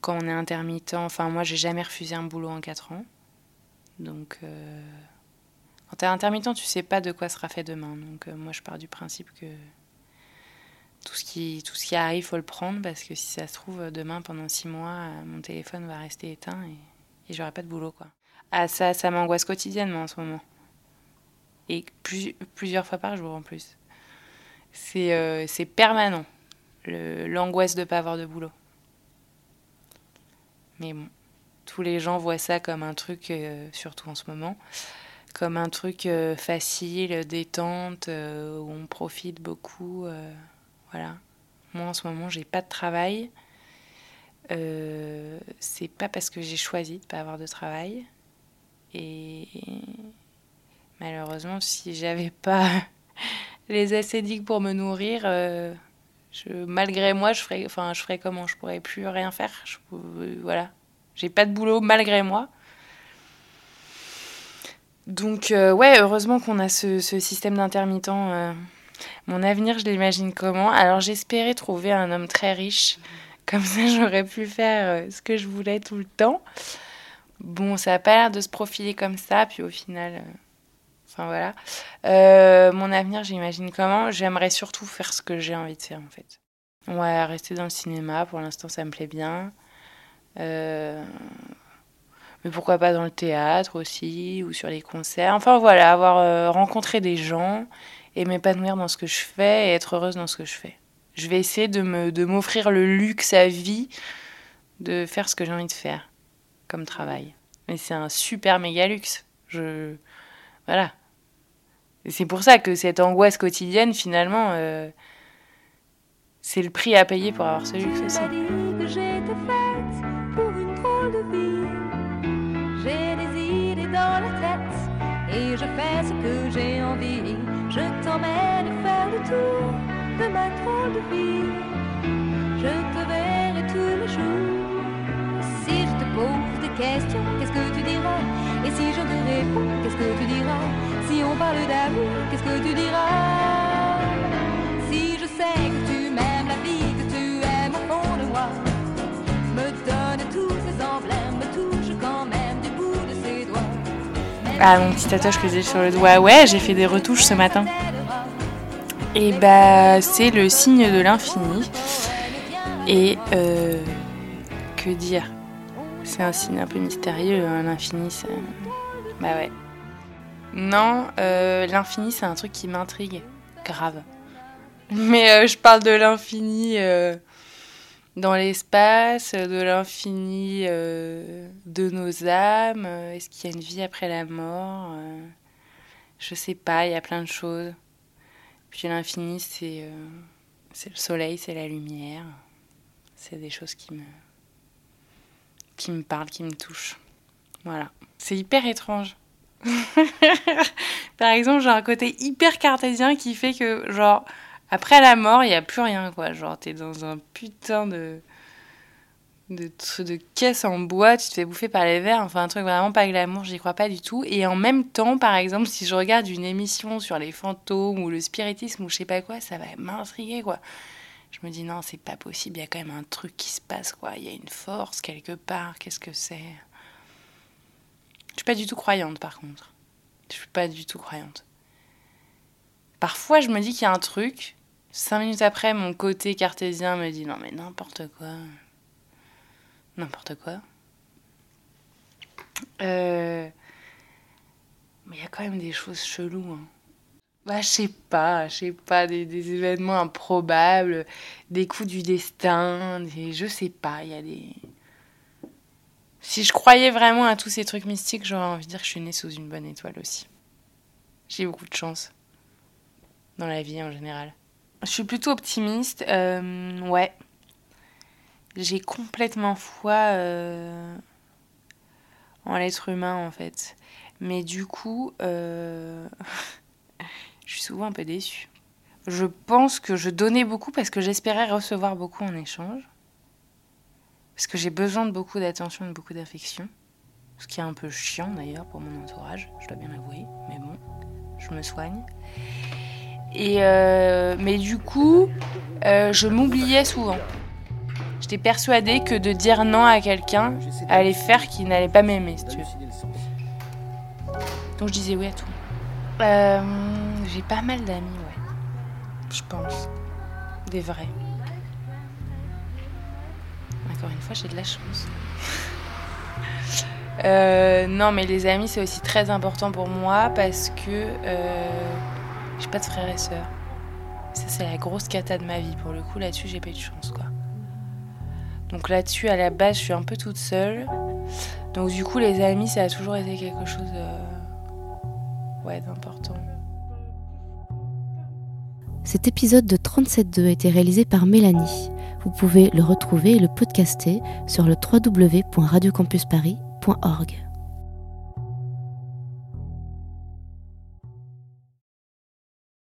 quand 0.00 0.16
on 0.22 0.26
est 0.26 0.32
intermittent, 0.32 0.94
enfin, 0.94 1.28
moi, 1.30 1.44
j'ai 1.44 1.56
jamais 1.56 1.82
refusé 1.82 2.14
un 2.14 2.22
boulot 2.24 2.48
en 2.50 2.60
4 2.60 2.92
ans. 2.92 3.04
Donc, 3.98 4.38
euh, 4.42 4.82
quand 5.88 5.96
t'es 5.96 6.06
intermittent, 6.06 6.54
tu 6.54 6.64
sais 6.64 6.82
pas 6.82 7.00
de 7.00 7.12
quoi 7.12 7.28
sera 7.28 7.48
fait 7.48 7.64
demain. 7.64 7.96
Donc, 7.96 8.28
euh, 8.28 8.36
moi, 8.36 8.52
je 8.52 8.62
pars 8.62 8.78
du 8.78 8.88
principe 8.88 9.30
que 9.34 9.46
tout 11.04 11.14
ce 11.14 11.24
qui, 11.24 11.62
tout 11.64 11.74
ce 11.74 11.86
qui 11.86 11.96
arrive, 11.96 12.24
faut 12.26 12.36
le 12.36 12.42
prendre 12.42 12.82
parce 12.82 13.02
que 13.04 13.14
si 13.14 13.26
ça 13.26 13.46
se 13.46 13.54
trouve, 13.54 13.90
demain, 13.90 14.20
pendant 14.22 14.48
6 14.48 14.68
mois, 14.68 15.08
mon 15.24 15.40
téléphone 15.40 15.86
va 15.86 15.98
rester 15.98 16.32
éteint 16.32 16.62
et, 16.64 17.32
et 17.32 17.34
j'aurai 17.34 17.52
pas 17.52 17.62
de 17.62 17.68
boulot, 17.68 17.92
quoi. 17.92 18.08
Ah, 18.52 18.68
ça, 18.68 18.92
ça 18.94 19.10
m'angoisse 19.10 19.44
quotidiennement 19.44 20.02
en 20.02 20.06
ce 20.06 20.20
moment. 20.20 20.40
Et 21.68 21.84
plus- 22.02 22.34
plusieurs 22.54 22.86
fois 22.86 22.98
par 22.98 23.16
jour 23.16 23.32
en 23.34 23.42
plus. 23.42 23.76
C'est 24.72 25.12
euh, 25.14 25.46
permanent, 25.76 26.24
l'angoisse 26.86 27.74
de 27.74 27.84
pas 27.84 27.98
avoir 27.98 28.16
de 28.18 28.26
boulot. 28.26 28.50
Mais 30.80 30.94
bon, 30.94 31.08
tous 31.66 31.82
les 31.82 32.00
gens 32.00 32.18
voient 32.18 32.38
ça 32.38 32.58
comme 32.58 32.82
un 32.82 32.94
truc, 32.94 33.30
euh, 33.30 33.68
surtout 33.72 34.08
en 34.08 34.14
ce 34.14 34.24
moment, 34.26 34.56
comme 35.34 35.56
un 35.56 35.68
truc 35.68 36.06
euh, 36.06 36.34
facile, 36.34 37.24
détente, 37.26 38.08
euh, 38.08 38.58
où 38.58 38.72
on 38.72 38.86
profite 38.86 39.40
beaucoup. 39.40 40.06
voilà. 40.90 41.16
Moi, 41.72 41.84
en 41.84 41.94
ce 41.94 42.06
moment, 42.08 42.28
j'ai 42.28 42.44
pas 42.44 42.62
de 42.62 42.68
travail. 42.68 43.30
C'est 45.60 45.88
pas 45.88 46.08
parce 46.08 46.28
que 46.28 46.40
j'ai 46.42 46.56
choisi 46.56 46.98
de 46.98 47.06
pas 47.06 47.20
avoir 47.20 47.38
de 47.38 47.46
travail. 47.46 48.04
Et 48.92 49.46
malheureusement, 50.98 51.60
si 51.60 51.94
j'avais 51.94 52.30
pas 52.30 52.68
les 53.68 53.92
acédiques 53.92 54.44
pour 54.44 54.60
me 54.60 54.72
nourrir, 54.72 55.22
malgré 56.66 57.12
moi, 57.12 57.32
je 57.32 57.42
ferais, 57.42 57.64
enfin, 57.66 57.92
je 57.92 58.02
ferais 58.02 58.18
comment 58.18 58.46
Je 58.46 58.56
pourrais 58.56 58.80
plus 58.80 59.06
rien 59.06 59.30
faire. 59.30 59.52
Je, 59.64 59.76
euh, 59.92 60.36
voilà. 60.42 60.70
J'ai 61.14 61.28
pas 61.28 61.44
de 61.44 61.52
boulot 61.52 61.80
malgré 61.80 62.22
moi. 62.22 62.48
Donc, 65.06 65.50
euh, 65.50 65.72
ouais, 65.72 65.98
heureusement 66.00 66.38
qu'on 66.40 66.58
a 66.58 66.68
ce, 66.68 67.00
système 67.00 67.56
d'intermittent. 67.56 68.08
euh. 68.08 68.52
Mon 69.26 69.42
avenir, 69.42 69.78
je 69.78 69.84
l'imagine 69.84 70.32
comment 70.32 70.70
Alors, 70.70 71.00
j'espérais 71.00 71.54
trouver 71.54 71.92
un 71.92 72.10
homme 72.12 72.28
très 72.28 72.52
riche. 72.52 72.98
Comme 73.46 73.64
ça, 73.64 73.86
j'aurais 73.88 74.24
pu 74.24 74.46
faire 74.46 75.10
ce 75.10 75.22
que 75.22 75.36
je 75.36 75.48
voulais 75.48 75.80
tout 75.80 75.96
le 75.96 76.04
temps. 76.04 76.42
Bon, 77.40 77.76
ça 77.76 77.92
n'a 77.92 77.98
pas 77.98 78.14
l'air 78.16 78.30
de 78.30 78.40
se 78.40 78.48
profiler 78.48 78.94
comme 78.94 79.16
ça. 79.16 79.46
Puis 79.46 79.62
au 79.62 79.70
final, 79.70 80.22
enfin 81.10 81.26
voilà. 81.26 81.54
Euh, 82.06 82.72
mon 82.72 82.92
avenir, 82.92 83.24
j'imagine 83.24 83.70
comment? 83.70 84.10
J'aimerais 84.10 84.50
surtout 84.50 84.86
faire 84.86 85.12
ce 85.12 85.22
que 85.22 85.38
j'ai 85.38 85.56
envie 85.56 85.76
de 85.76 85.82
faire, 85.82 86.00
en 86.00 86.10
fait. 86.10 86.40
Ouais, 86.88 87.24
rester 87.24 87.54
dans 87.54 87.64
le 87.64 87.70
cinéma. 87.70 88.26
Pour 88.26 88.40
l'instant, 88.40 88.68
ça 88.68 88.84
me 88.84 88.90
plaît 88.90 89.06
bien. 89.06 89.52
Euh, 90.38 91.04
mais 92.44 92.50
pourquoi 92.50 92.78
pas 92.78 92.92
dans 92.92 93.04
le 93.04 93.10
théâtre 93.10 93.78
aussi, 93.78 94.42
ou 94.44 94.52
sur 94.52 94.68
les 94.68 94.82
concerts. 94.82 95.34
Enfin 95.34 95.58
voilà, 95.58 95.92
avoir 95.92 96.18
euh, 96.18 96.50
rencontré 96.50 97.00
des 97.00 97.16
gens 97.16 97.66
et 98.16 98.24
m'épanouir 98.24 98.76
dans 98.76 98.88
ce 98.88 98.96
que 98.96 99.06
je 99.06 99.18
fais 99.18 99.68
et 99.68 99.74
être 99.74 99.96
heureuse 99.96 100.14
dans 100.16 100.26
ce 100.26 100.36
que 100.36 100.44
je 100.44 100.54
fais. 100.54 100.76
Je 101.14 101.28
vais 101.28 101.38
essayer 101.38 101.68
de 101.68 101.82
me 101.82 102.12
de 102.12 102.24
m'offrir 102.24 102.70
le 102.70 102.86
luxe 102.96 103.34
à 103.34 103.48
vie 103.48 103.88
de 104.78 105.04
faire 105.06 105.28
ce 105.28 105.36
que 105.36 105.44
j'ai 105.44 105.52
envie 105.52 105.66
de 105.66 105.72
faire 105.72 106.08
comme 106.68 106.86
travail. 106.86 107.34
Mais 107.68 107.76
c'est 107.76 107.94
un 107.94 108.08
super 108.08 108.58
méga 108.58 108.86
luxe. 108.86 109.26
Je 109.48 109.96
voilà. 110.66 110.92
C'est 112.06 112.26
pour 112.26 112.42
ça 112.42 112.58
que 112.58 112.74
cette 112.74 112.98
angoisse 112.98 113.36
quotidienne 113.36 113.92
finalement 113.92 114.52
euh, 114.52 114.88
c'est 116.40 116.62
le 116.62 116.70
prix 116.70 116.96
à 116.96 117.04
payer 117.04 117.32
pour 117.32 117.44
avoir 117.44 117.66
ce 117.66 117.74
luxe 117.76 118.00
aussi. 118.00 118.18
J'ai 122.82 123.16
des 123.16 123.40
idées 123.40 123.86
dans 123.86 124.20
la 124.24 124.30
tête 124.40 124.74
et 125.36 125.56
je 125.56 125.64
fais 125.76 126.02
ce 126.02 126.12
que 126.22 126.50
j'ai 126.50 126.82
envie. 126.82 127.36
Je 127.68 127.80
t'emmène 128.02 128.82
faire 128.82 129.08
le 129.10 129.18
tour 129.28 129.72
de 130.18 130.26
ma 130.32 130.48
drôle 130.60 130.92
de 130.94 131.02
vie. 131.14 131.52
Je 132.58 132.72
te 132.94 133.08
verrai 133.08 133.66
tous 133.68 133.94
les 134.00 134.08
jours. 134.08 134.82
Si 135.64 135.82
je 135.82 135.94
te 136.00 136.06
pose 136.16 136.60
des 136.62 136.82
questions, 136.82 137.24
qu'est-ce 137.38 137.52
que 137.52 137.74
tu 137.76 137.82
diras? 137.82 138.22
Et 138.66 138.70
si 138.70 138.92
je 138.92 139.02
te 139.02 139.16
réponds, 139.30 139.82
qu'est-ce 139.82 139.96
que 139.96 140.18
tu 140.18 140.26
diras? 140.26 140.89
Parle 141.50 141.66
d'amour, 141.66 142.10
qu'est-ce 142.30 142.42
que 142.42 142.68
tu 142.68 142.74
diras? 142.74 143.98
Si 144.90 145.18
je 145.18 145.24
sais 145.24 145.56
que 145.56 145.90
tu 145.90 146.10
m'aimes 146.10 146.48
la 146.48 146.56
vie, 146.64 146.94
que 146.98 147.12
tu 147.12 147.40
aimes 147.42 147.74
au 147.74 147.92
fond 147.92 148.16
de 148.16 148.24
moi, 148.30 148.48
me 149.56 149.70
donne 149.86 150.26
tous 150.30 150.54
ces 150.64 150.84
emblèmes, 150.84 151.36
me 151.38 151.46
touche 151.54 151.94
quand 152.00 152.24
même 152.26 152.60
du 152.62 152.70
bout 152.70 152.92
de 152.92 153.14
ses 153.24 153.46
doigts. 153.46 153.60
Ah, 154.60 154.78
mon 154.78 154.92
petit 154.92 155.08
tatouage 155.08 155.40
que 155.40 155.48
j'ai 155.48 155.62
sur 155.62 155.80
le 155.80 155.90
doigt. 155.90 156.20
Ouais, 156.20 156.46
j'ai 156.46 156.58
fait 156.58 156.74
des 156.74 156.86
retouches 156.86 157.24
ce 157.24 157.34
matin. 157.34 157.64
Et 159.14 159.32
bah, 159.32 160.00
c'est 160.00 160.30
le 160.30 160.48
signe 160.48 160.90
de 160.90 161.00
l'infini. 161.00 161.68
Et 162.86 163.18
euh, 163.32 163.82
que 164.76 164.90
dire? 164.90 165.24
C'est 166.04 166.22
un 166.22 166.32
signe 166.32 166.60
un 166.60 166.66
peu 166.66 166.78
mystérieux, 166.78 167.44
hein, 167.46 167.62
l'infini, 167.62 168.10
ça. 168.10 168.28
Bah 169.20 169.28
ouais. 169.36 169.50
Non, 170.54 171.08
euh, 171.18 171.66
l'infini, 171.66 172.10
c'est 172.10 172.26
un 172.26 172.34
truc 172.34 172.52
qui 172.52 172.66
m'intrigue. 172.66 173.22
Grave. 173.64 174.02
Mais 174.90 175.30
euh, 175.30 175.46
je 175.46 175.56
parle 175.56 175.82
de 175.82 175.90
l'infini 175.90 176.78
euh, 176.78 177.16
dans 178.16 178.34
l'espace, 178.34 179.34
de 179.34 179.62
l'infini 179.62 180.64
de 180.66 181.90
nos 181.90 182.26
âmes. 182.26 182.86
Est-ce 182.86 183.30
qu'il 183.30 183.50
y 183.50 183.52
a 183.52 183.56
une 183.56 183.62
vie 183.62 183.82
après 183.82 184.08
la 184.08 184.24
mort 184.24 184.96
Je 186.18 186.34
sais 186.34 186.56
pas, 186.56 186.86
il 186.86 186.92
y 186.92 186.96
a 186.96 187.00
plein 187.00 187.22
de 187.22 187.28
choses. 187.28 187.72
Puis 188.70 188.88
l'infini, 188.88 189.38
c'est 189.38 189.88
c'est 190.72 190.90
le 190.90 190.96
soleil, 190.96 191.38
c'est 191.38 191.54
la 191.54 191.68
lumière. 191.68 192.24
C'est 193.16 193.36
des 193.36 193.50
choses 193.50 193.74
qui 193.74 193.92
me, 193.92 194.04
qui 195.76 195.90
me 195.90 196.02
parlent, 196.02 196.30
qui 196.30 196.42
me 196.42 196.52
touchent. 196.52 196.98
Voilà. 197.64 197.90
C'est 198.18 198.36
hyper 198.36 198.64
étrange. 198.66 199.16
Par 201.18 201.30
exemple, 201.30 201.62
j'ai 201.62 201.68
un 201.68 201.82
côté 201.82 202.16
hyper 202.20 202.58
cartésien 202.58 203.16
qui 203.16 203.34
fait 203.34 203.54
que, 203.54 203.90
genre, 203.92 204.24
après 204.70 205.00
la 205.00 205.16
mort, 205.16 205.44
il 205.44 205.48
n'y 205.48 205.54
a 205.54 205.62
plus 205.62 205.82
rien, 205.82 206.10
quoi. 206.12 206.32
Genre, 206.32 206.58
t'es 206.58 206.72
dans 206.74 207.04
un 207.04 207.18
putain 207.34 207.86
de, 207.86 208.20
de, 209.50 209.70
de 210.02 210.18
caisse 210.34 210.64
en 210.64 210.78
bois, 210.78 211.16
tu 211.16 211.28
te 211.28 211.34
fais 211.34 211.44
bouffer 211.44 211.68
par 211.68 211.84
les 211.84 212.00
vers. 212.00 212.22
Enfin, 212.22 212.44
un 212.44 212.48
truc 212.48 212.62
vraiment 212.62 212.92
pas 212.92 213.06
glamour, 213.06 213.44
j'y 213.44 213.58
crois 213.58 213.74
pas 213.74 213.88
du 213.88 214.00
tout. 214.00 214.24
Et 214.26 214.46
en 214.46 214.56
même 214.56 214.84
temps, 214.88 215.18
par 215.18 215.34
exemple, 215.34 215.66
si 215.66 215.86
je 215.86 215.94
regarde 215.94 216.28
une 216.28 216.44
émission 216.44 217.00
sur 217.00 217.18
les 217.18 217.32
fantômes 217.32 218.02
ou 218.02 218.10
le 218.10 218.20
spiritisme 218.20 218.84
ou 218.84 218.88
je 218.88 218.96
sais 218.96 219.04
pas 219.04 219.22
quoi, 219.22 219.40
ça 219.40 219.58
va 219.58 219.66
m'intriguer, 219.76 220.42
quoi. 220.42 220.60
Je 221.32 221.38
me 221.46 221.50
dis, 221.52 221.64
non, 221.64 221.82
c'est 221.82 222.00
pas 222.00 222.16
possible, 222.16 222.58
il 222.58 222.60
y 222.60 222.64
a 222.64 222.66
quand 222.66 222.80
même 222.80 222.90
un 222.96 223.04
truc 223.04 223.36
qui 223.36 223.50
se 223.50 223.60
passe, 223.60 223.92
quoi. 223.92 224.12
Il 224.16 224.24
y 224.24 224.28
a 224.28 224.32
une 224.32 224.48
force 224.48 225.00
quelque 225.00 225.32
part, 225.34 225.78
qu'est-ce 225.78 226.00
que 226.00 226.12
c'est? 226.12 226.44
Je 228.30 228.36
suis 228.36 228.44
pas 228.44 228.54
du 228.54 228.66
tout 228.66 228.76
croyante, 228.76 229.18
par 229.18 229.38
contre. 229.38 229.72
Je 230.30 230.36
suis 230.36 230.48
pas 230.48 230.68
du 230.68 230.86
tout 230.86 230.98
croyante. 230.98 231.44
Parfois, 233.00 233.40
je 233.40 233.48
me 233.48 233.60
dis 233.60 233.72
qu'il 233.72 233.82
y 233.82 233.84
a 233.86 233.92
un 233.92 233.98
truc. 233.98 234.56
Cinq 234.92 235.20
minutes 235.20 235.42
après, 235.42 235.72
mon 235.74 235.94
côté 235.94 236.34
cartésien 236.34 236.96
me 236.96 237.10
dit 237.10 237.24
non, 237.26 237.36
mais 237.40 237.50
n'importe 237.50 238.08
quoi. 238.18 238.34
N'importe 239.96 240.34
quoi. 240.36 240.60
Euh, 242.82 243.48
Mais 245.06 245.16
il 245.16 245.22
y 245.22 245.24
a 245.24 245.28
quand 245.28 245.42
même 245.42 245.58
des 245.58 245.72
choses 245.72 246.02
cheloues. 246.02 246.52
hein. 246.52 246.66
Bah, 247.46 247.60
je 247.62 247.66
sais 247.66 247.88
pas, 247.88 248.48
je 248.48 248.56
sais 248.56 248.72
pas, 248.72 249.06
des, 249.06 249.52
événements 249.52 249.98
improbables, 249.98 251.06
des 251.50 251.66
coups 251.66 251.88
du 251.88 252.02
destin, 252.02 253.00
des... 253.00 253.32
je 253.32 253.46
sais 253.46 253.70
pas, 253.70 254.04
il 254.04 254.10
y 254.10 254.14
a 254.14 254.22
des. 254.22 254.54
Si 256.20 256.44
je 256.44 256.52
croyais 256.52 256.90
vraiment 256.90 257.24
à 257.24 257.36
tous 257.36 257.48
ces 257.48 257.64
trucs 257.64 257.86
mystiques, 257.86 258.24
j'aurais 258.24 258.44
envie 258.44 258.66
de 258.66 258.70
dire 258.70 258.80
que 258.80 258.84
je 258.84 258.90
suis 258.90 259.00
née 259.00 259.12
sous 259.12 259.30
une 259.30 259.48
bonne 259.48 259.66
étoile 259.66 259.94
aussi. 259.98 260.28
J'ai 261.28 261.46
beaucoup 261.46 261.64
de 261.64 261.74
chance 261.74 262.12
dans 263.38 263.46
la 263.46 263.62
vie 263.62 263.82
en 263.82 263.90
général. 263.90 264.34
Je 264.82 264.88
suis 264.88 265.04
plutôt 265.04 265.30
optimiste, 265.30 266.04
euh, 266.08 266.80
ouais. 266.80 267.12
J'ai 268.56 268.80
complètement 268.80 269.54
foi 269.54 269.92
euh, 269.92 270.96
en 272.44 272.56
l'être 272.56 272.88
humain 272.88 273.16
en 273.26 273.30
fait. 273.30 273.76
Mais 274.20 274.42
du 274.44 274.66
coup, 274.66 275.12
euh, 275.22 276.08
je 277.46 277.52
suis 277.52 277.62
souvent 277.62 277.86
un 277.86 277.92
peu 277.92 278.04
déçue. 278.04 278.48
Je 279.06 279.26
pense 279.26 279.80
que 279.80 279.96
je 279.96 280.10
donnais 280.10 280.44
beaucoup 280.44 280.72
parce 280.72 280.90
que 280.90 281.00
j'espérais 281.00 281.50
recevoir 281.50 281.96
beaucoup 281.96 282.24
en 282.24 282.34
échange. 282.34 282.82
Parce 284.40 284.46
que 284.46 284.56
j'ai 284.56 284.70
besoin 284.70 285.04
de 285.04 285.10
beaucoup 285.10 285.38
d'attention 285.38 285.86
de 285.86 285.92
beaucoup 285.92 286.14
d'affection. 286.14 286.66
Ce 287.36 287.46
qui 287.46 287.60
est 287.60 287.62
un 287.62 287.74
peu 287.74 287.90
chiant 287.90 288.30
d'ailleurs 288.34 288.64
pour 288.64 288.80
mon 288.80 289.02
entourage, 289.02 289.52
je 289.60 289.68
dois 289.68 289.76
bien 289.76 289.88
l'avouer. 289.88 290.24
Mais 290.48 290.58
bon, 290.58 290.78
je 291.36 291.50
me 291.50 291.60
soigne. 291.60 292.02
Et 293.34 293.62
euh, 293.62 294.36
mais 294.38 294.56
du 294.56 294.78
coup, 294.78 295.28
euh, 295.84 296.14
je 296.14 296.26
m'oubliais 296.26 296.86
souvent. 296.86 297.18
J'étais 298.22 298.38
persuadée 298.38 299.00
que 299.00 299.14
de 299.14 299.30
dire 299.32 299.66
non 299.66 299.84
à 299.84 300.00
quelqu'un 300.00 300.54
allait 300.88 301.12
faire 301.12 301.46
qu'il 301.46 301.68
n'allait 301.68 301.90
pas 301.90 302.00
m'aimer, 302.02 302.38
si 302.38 302.46
tu 302.46 302.56
veux. 302.56 302.64
Donc 304.78 304.88
je 304.88 304.94
disais 304.94 305.16
oui 305.16 305.26
à 305.26 305.32
tout. 305.32 305.44
Euh, 306.22 306.62
j'ai 307.26 307.42
pas 307.42 307.60
mal 307.60 307.84
d'amis, 307.84 308.08
ouais. 308.08 308.42
Je 309.30 309.42
pense. 309.50 309.86
Des 310.70 310.80
vrais. 310.80 311.08
Encore 314.00 314.12
une 314.12 314.22
fois, 314.22 314.34
j'ai 314.34 314.48
de 314.48 314.56
la 314.56 314.64
chance. 314.64 315.06
Euh, 317.22 317.86
non, 317.86 318.12
mais 318.12 318.24
les 318.24 318.46
amis, 318.46 318.66
c'est 318.66 318.80
aussi 318.80 319.02
très 319.02 319.28
important 319.28 319.70
pour 319.72 319.88
moi 319.88 320.30
parce 320.34 320.70
que 320.70 320.88
euh, 320.88 321.68
j'ai 322.58 322.68
pas 322.68 322.78
de 322.78 322.84
frères 322.84 323.10
et 323.10 323.18
sœurs. 323.18 323.46
Ça, 324.32 324.44
c'est 324.46 324.64
la 324.64 324.78
grosse 324.78 325.06
cata 325.06 325.36
de 325.36 325.44
ma 325.44 325.58
vie. 325.58 325.76
Pour 325.82 325.92
le 325.92 326.00
coup, 326.00 326.18
là-dessus, 326.18 326.48
j'ai 326.48 326.60
pas 326.60 326.70
eu 326.70 326.72
de 326.72 326.78
chance, 326.78 327.12
quoi. 327.14 327.26
Donc 328.70 328.88
là-dessus, 328.88 329.28
à 329.28 329.36
la 329.36 329.50
base, 329.50 329.76
je 329.76 329.82
suis 329.82 329.92
un 329.92 330.02
peu 330.02 330.16
toute 330.16 330.38
seule. 330.38 330.86
Donc 331.74 331.90
du 331.90 332.04
coup, 332.04 332.18
les 332.18 332.42
amis, 332.42 332.68
ça 332.68 332.84
a 332.84 332.88
toujours 332.88 333.16
été 333.16 333.36
quelque 333.36 333.66
chose 333.66 333.92
euh, 333.94 335.66
ouais, 335.66 335.82
d'important. 335.82 336.36
Cet 339.04 339.28
épisode 339.28 339.66
de 339.66 339.76
37.2 339.76 340.46
a 340.46 340.50
été 340.50 340.70
réalisé 340.70 341.04
par 341.04 341.26
Mélanie. 341.26 341.90
Vous 342.22 342.30
pouvez 342.30 342.70
le 342.70 342.82
retrouver 342.82 343.32
et 343.32 343.38
le 343.38 343.48
podcaster 343.48 344.22
sur 344.46 344.64
le 344.64 344.74
www.radiocampusparis.org. 344.74 347.49